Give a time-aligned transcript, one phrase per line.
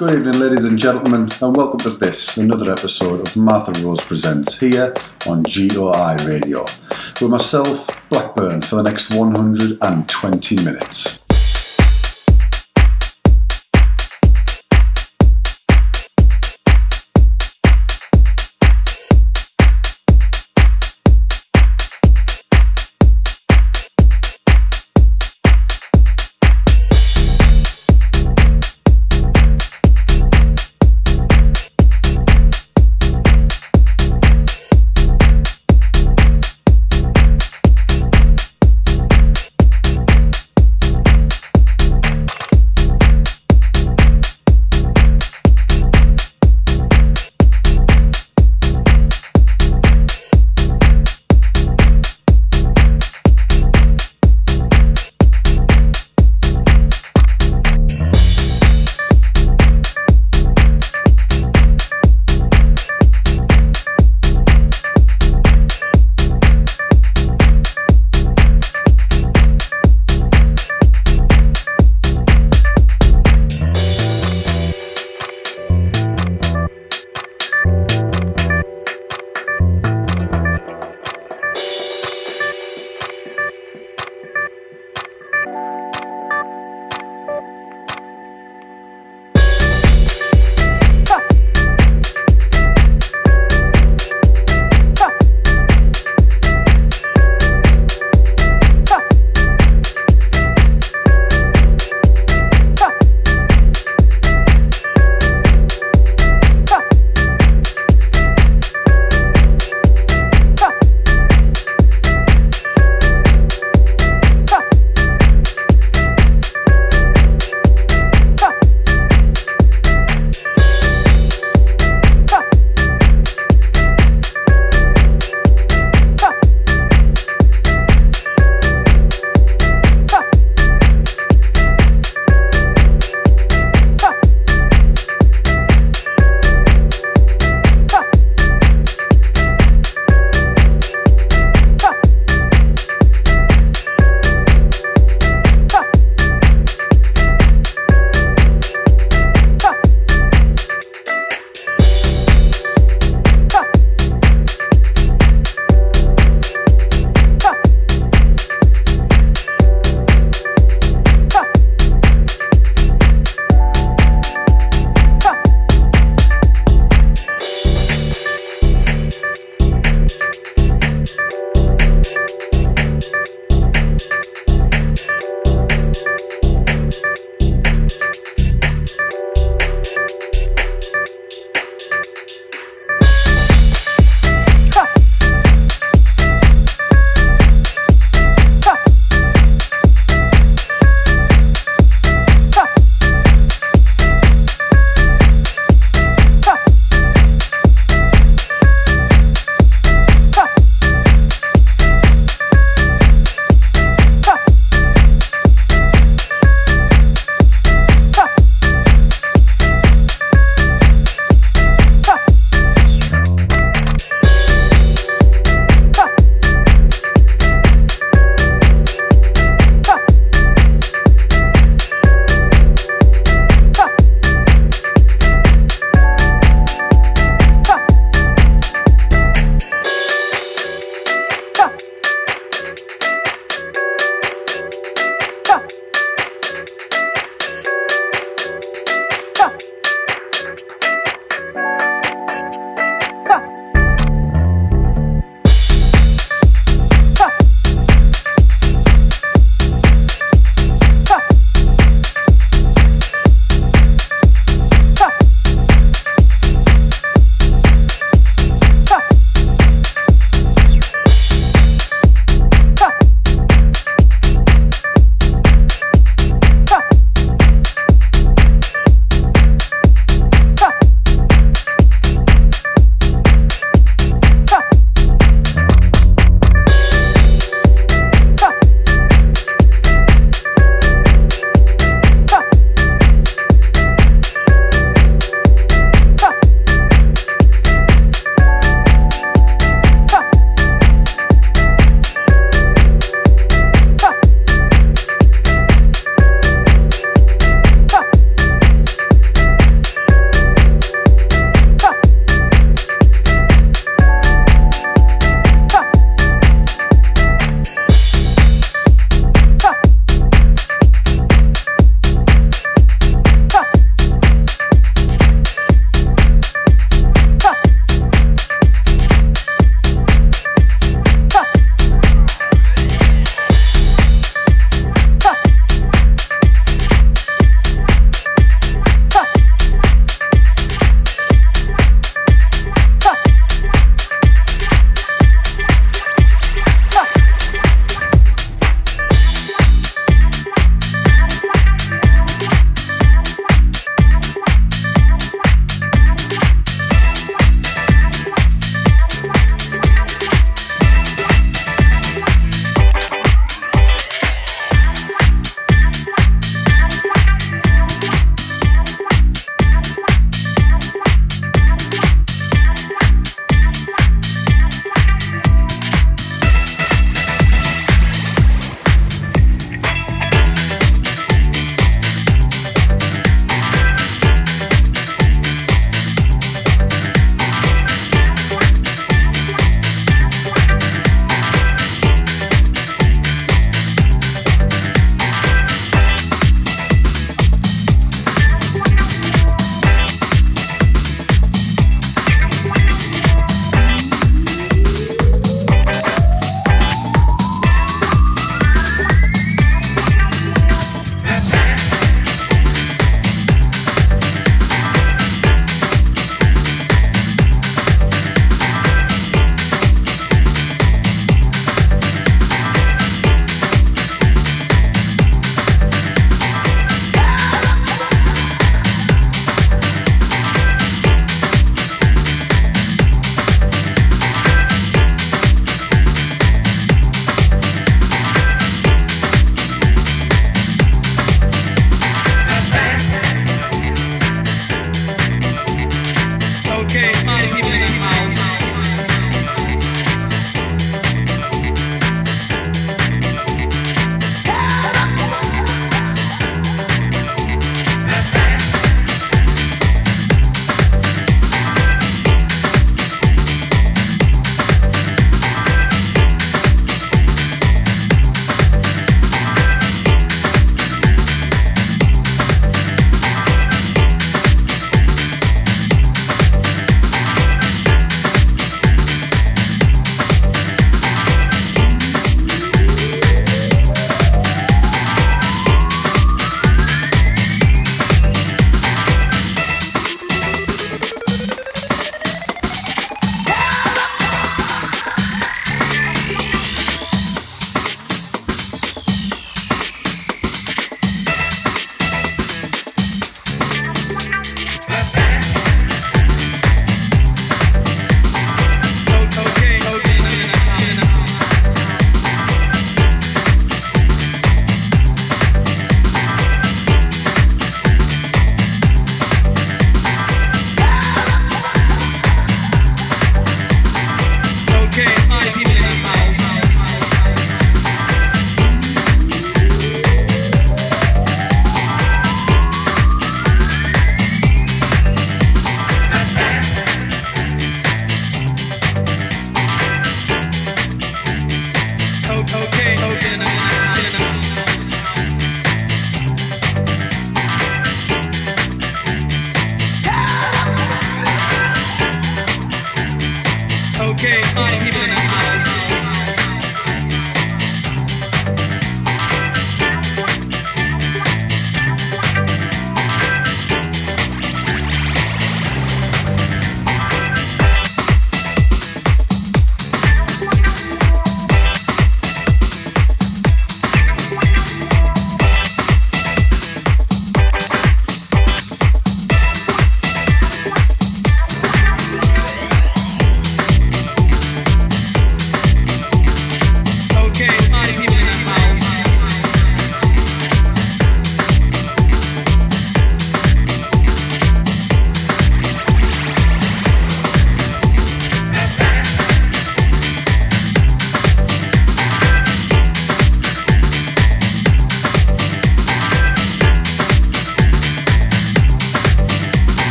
[0.00, 4.56] Good evening, ladies and gentlemen, and welcome to this, another episode of Martha Rose Presents
[4.56, 4.94] here
[5.28, 6.62] on GOI Radio,
[7.20, 11.19] with myself, Blackburn, for the next 120 minutes.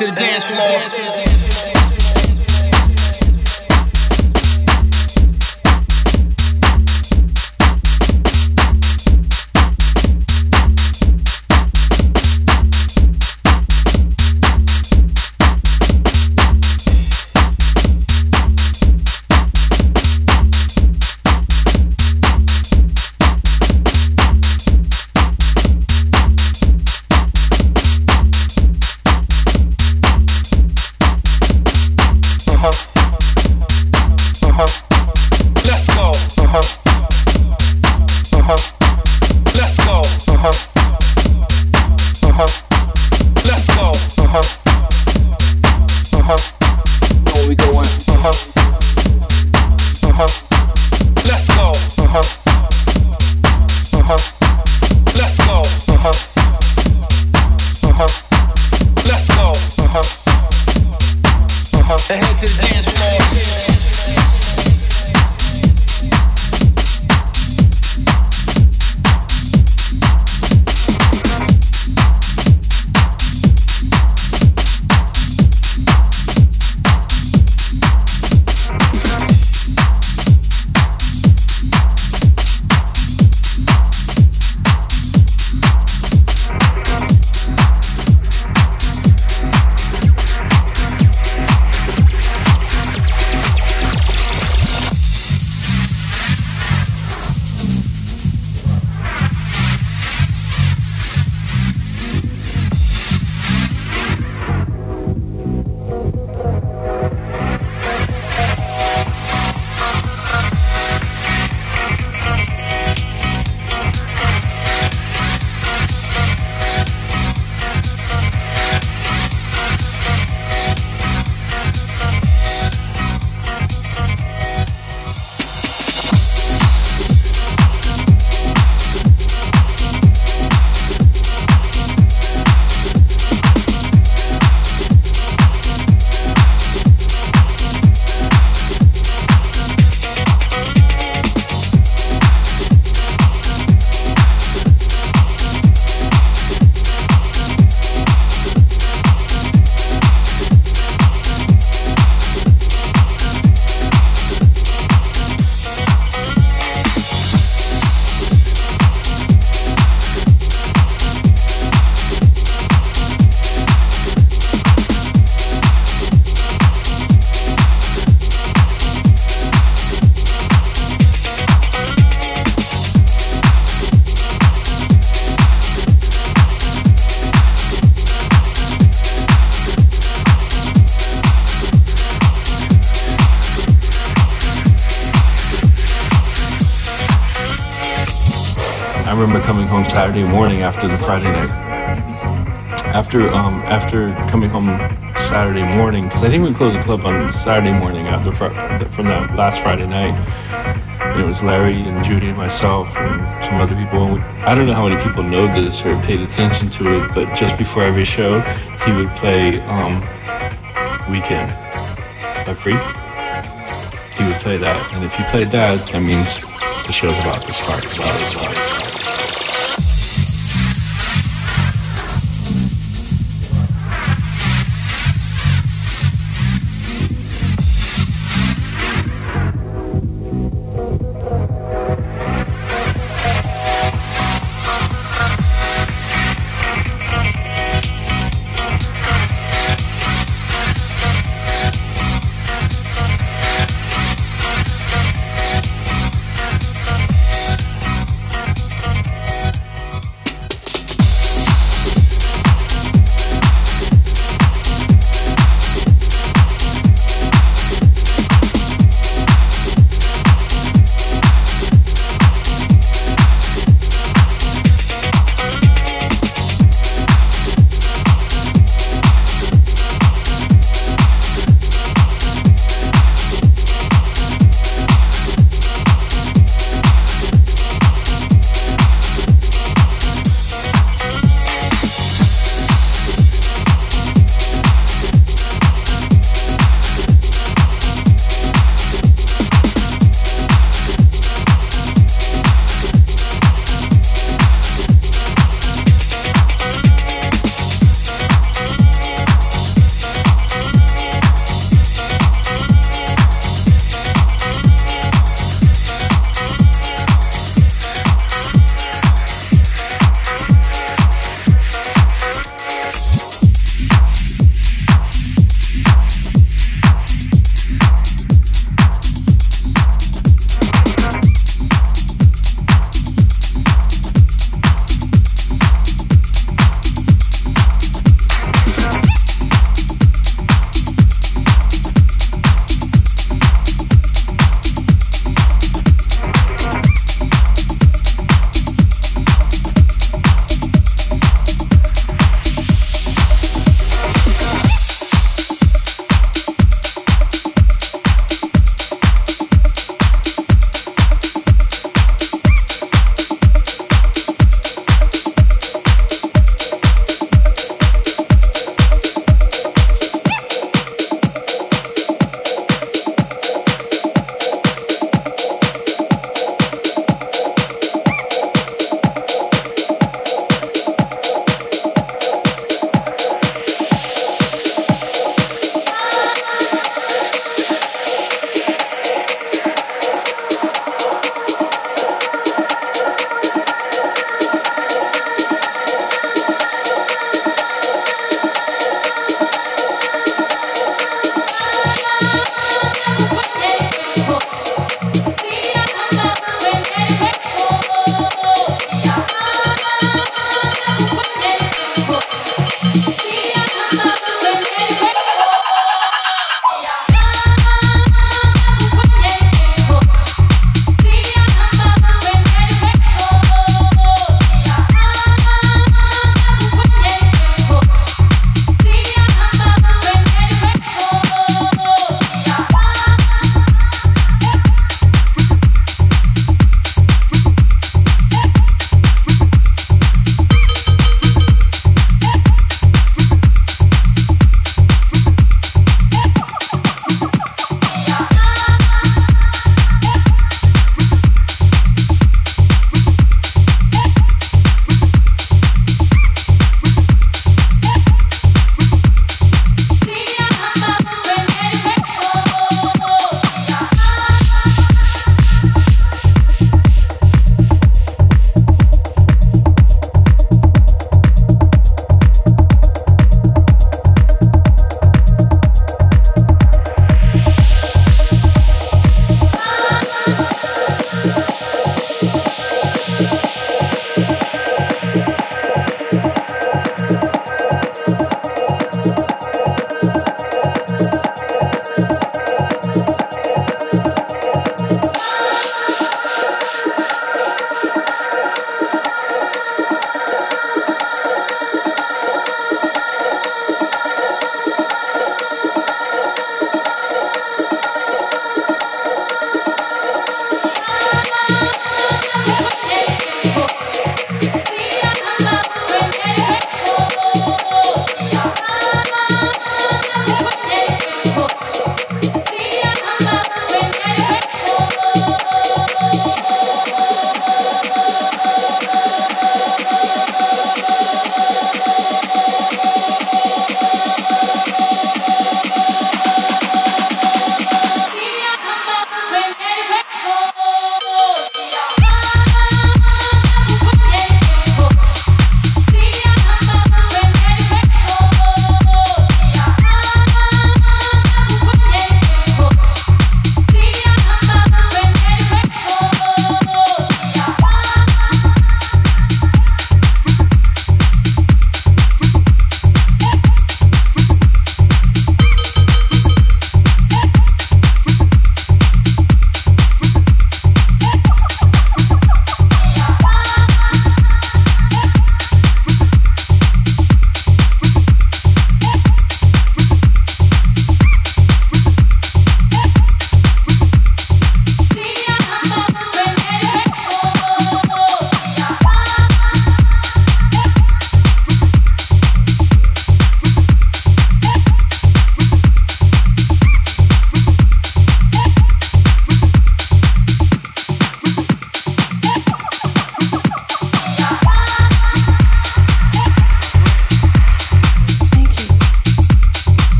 [0.00, 0.79] to the dance floor.
[189.90, 191.50] Saturday morning after the Friday night.
[192.94, 194.68] After um, after coming home
[195.16, 198.54] Saturday morning, because I think we closed the club on Saturday morning after fr-
[198.92, 200.14] from that last Friday night.
[201.18, 204.14] It was Larry and Judy and myself and some other people.
[204.14, 207.34] And I don't know how many people know this or paid attention to it, but
[207.34, 208.38] just before every show,
[208.86, 210.00] he would play um,
[211.10, 211.50] Weekend
[212.46, 212.78] by Phreek.
[214.16, 216.42] He would play that, and if he played that, that means
[216.86, 217.84] the show's about to start.
[217.84, 218.79] I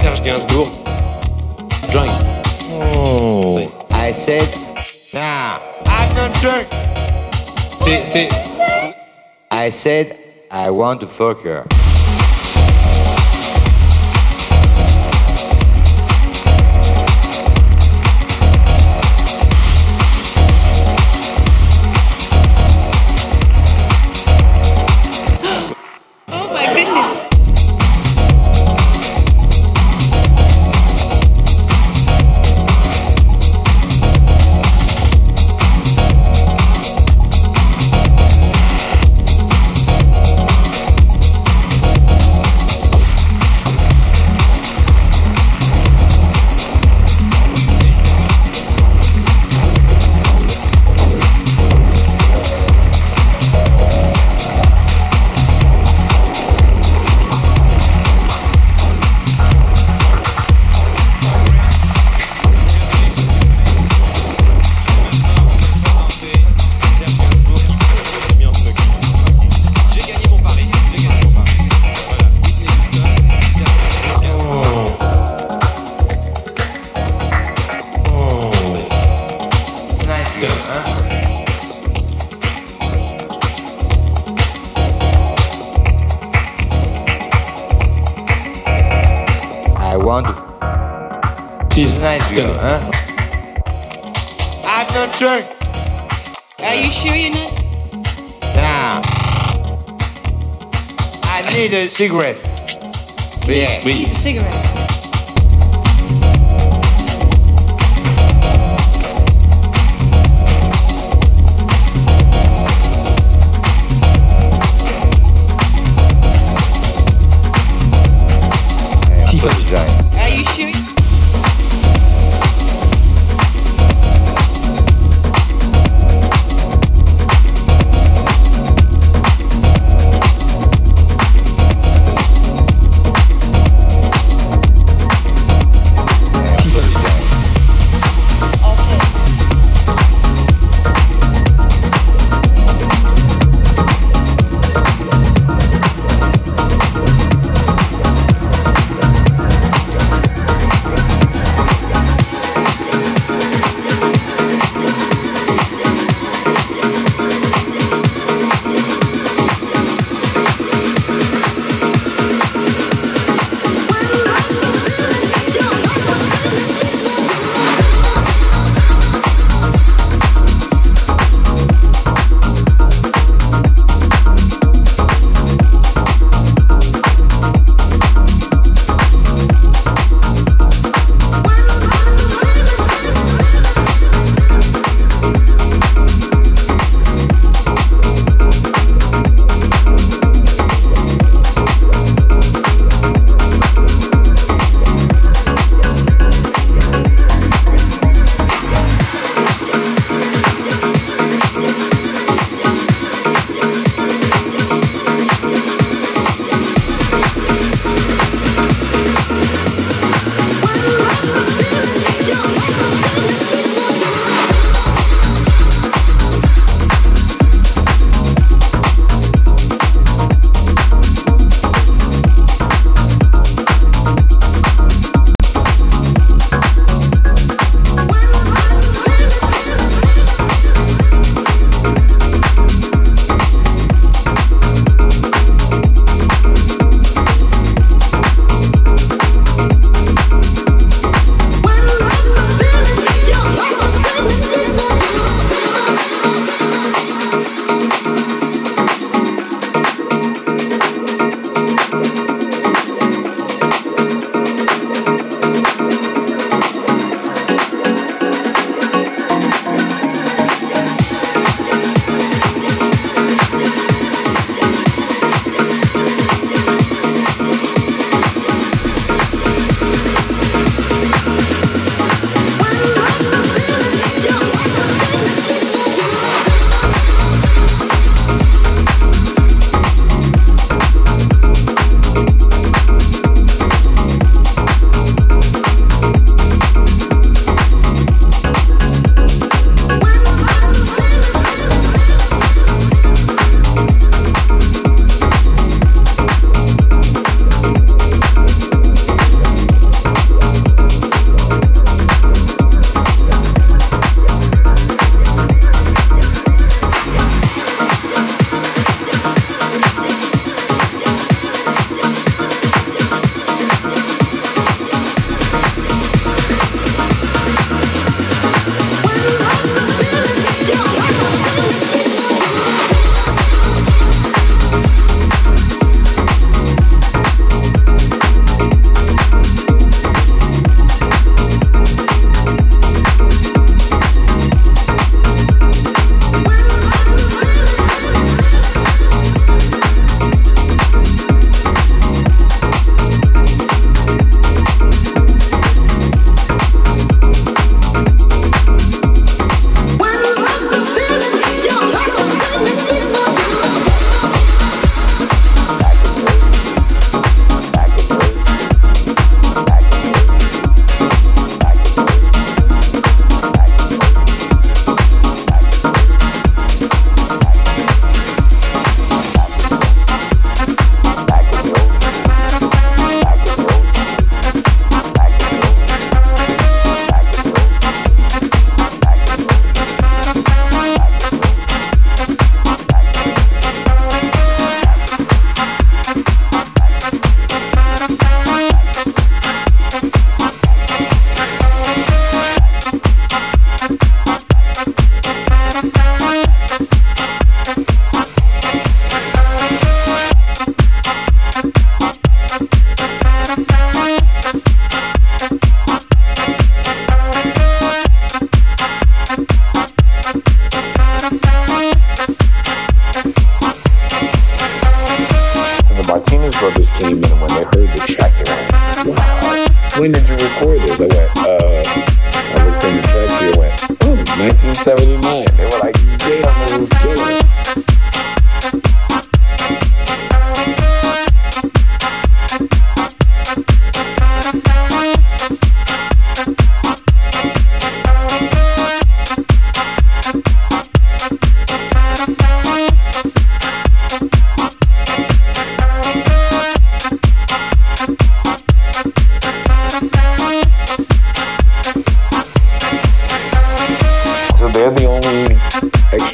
[0.00, 0.68] Serge Gainsbourg.
[2.70, 3.86] Oh.
[3.90, 4.48] I said.
[5.12, 5.60] Nah.
[5.86, 6.34] I don't
[7.84, 8.28] See, see.
[9.50, 10.18] I said
[10.50, 11.81] I want to fuck her.
[102.02, 102.36] Cigarette.
[103.46, 103.78] Yeah.
[103.78, 104.08] Sweet.
[104.08, 104.81] A cigarette.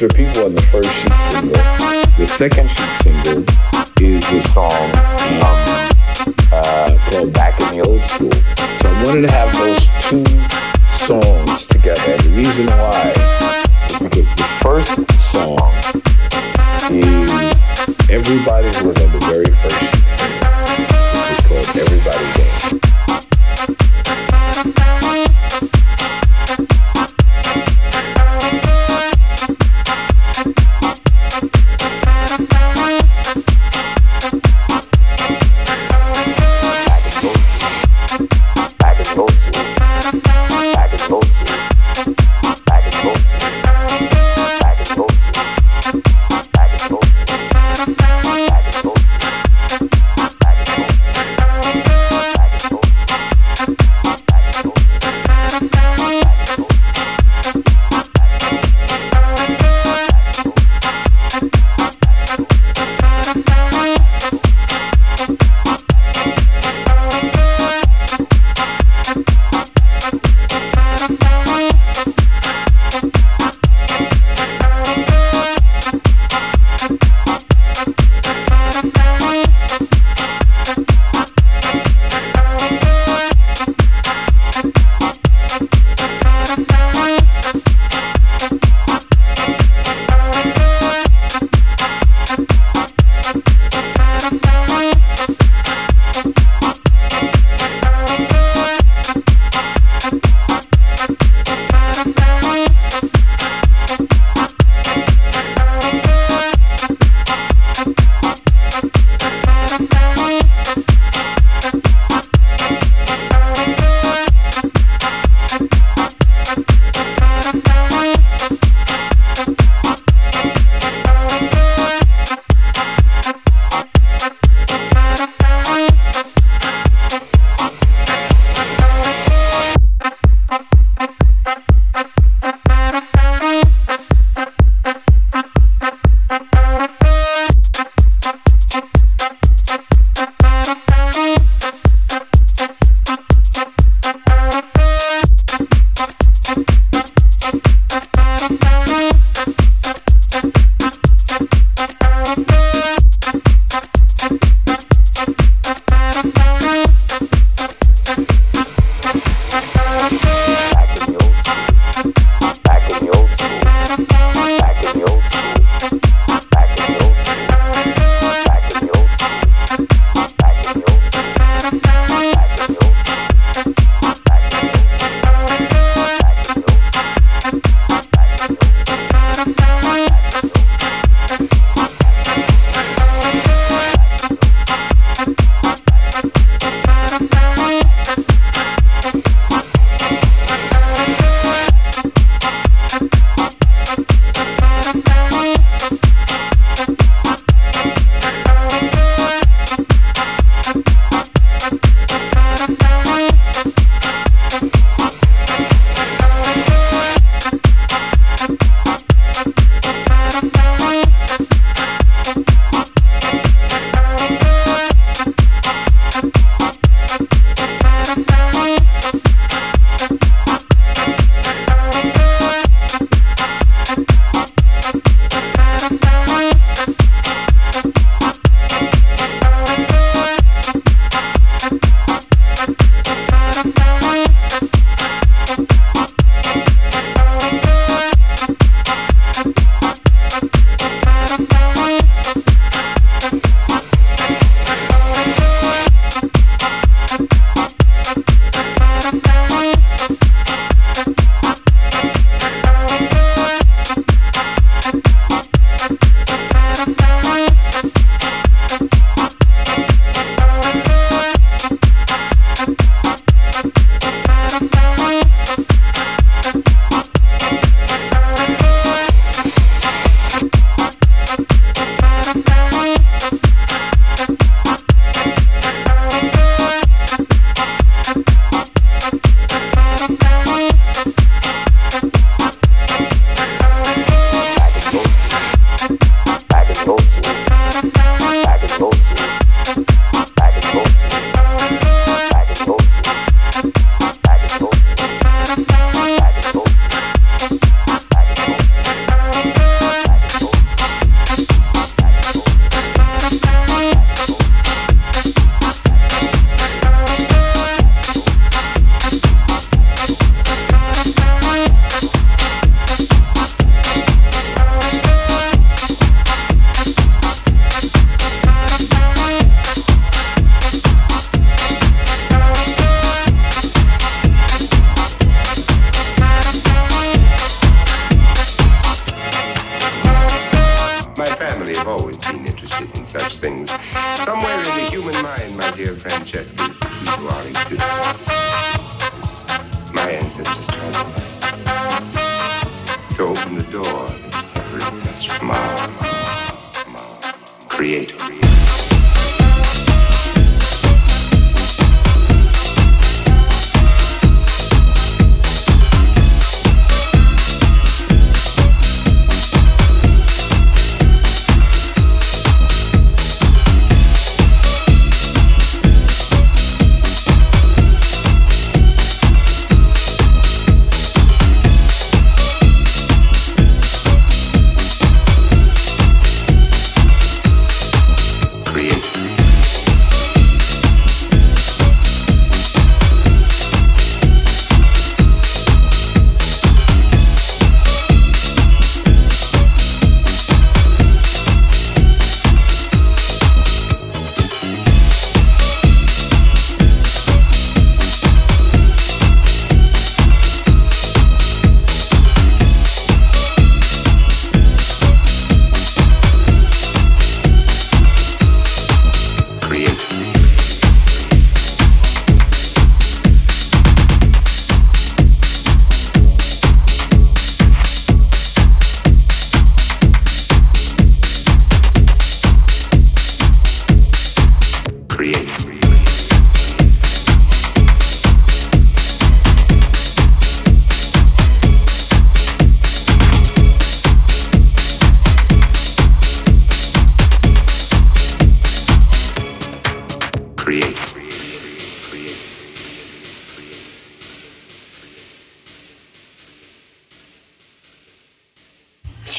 [0.01, 1.51] Extra People on the first sheet single.
[2.17, 3.43] The second sheet single
[3.99, 4.95] is the song
[5.43, 5.59] um,
[6.53, 8.31] uh, called Back in the Old School.
[8.79, 9.48] So I wanted to have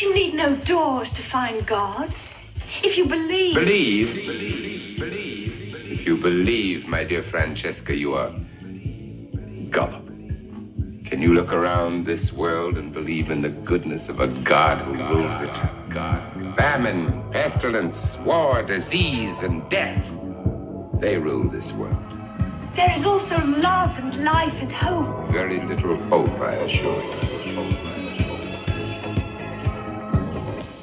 [0.01, 2.15] But you need no doors to find God.
[2.83, 3.55] If you believe.
[3.55, 5.75] Believe, believe, believe.
[5.75, 8.33] If you believe, my dear Francesca, you are
[9.69, 10.15] gullible.
[11.05, 14.95] Can you look around this world and believe in the goodness of a God who
[14.95, 15.55] rules it?
[15.91, 16.57] God.
[16.57, 20.11] Famine, pestilence, war, disease, and death.
[20.95, 22.03] They rule this world.
[22.75, 25.31] There is also love and life and hope.
[25.31, 27.40] Very little hope, I assure you.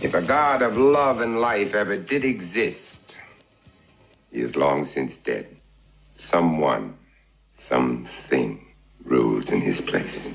[0.07, 3.17] If a God of love and life ever did exist,
[4.31, 5.57] he is long since dead.
[6.13, 6.95] Someone,
[7.51, 8.65] something
[9.03, 10.31] rules in his place.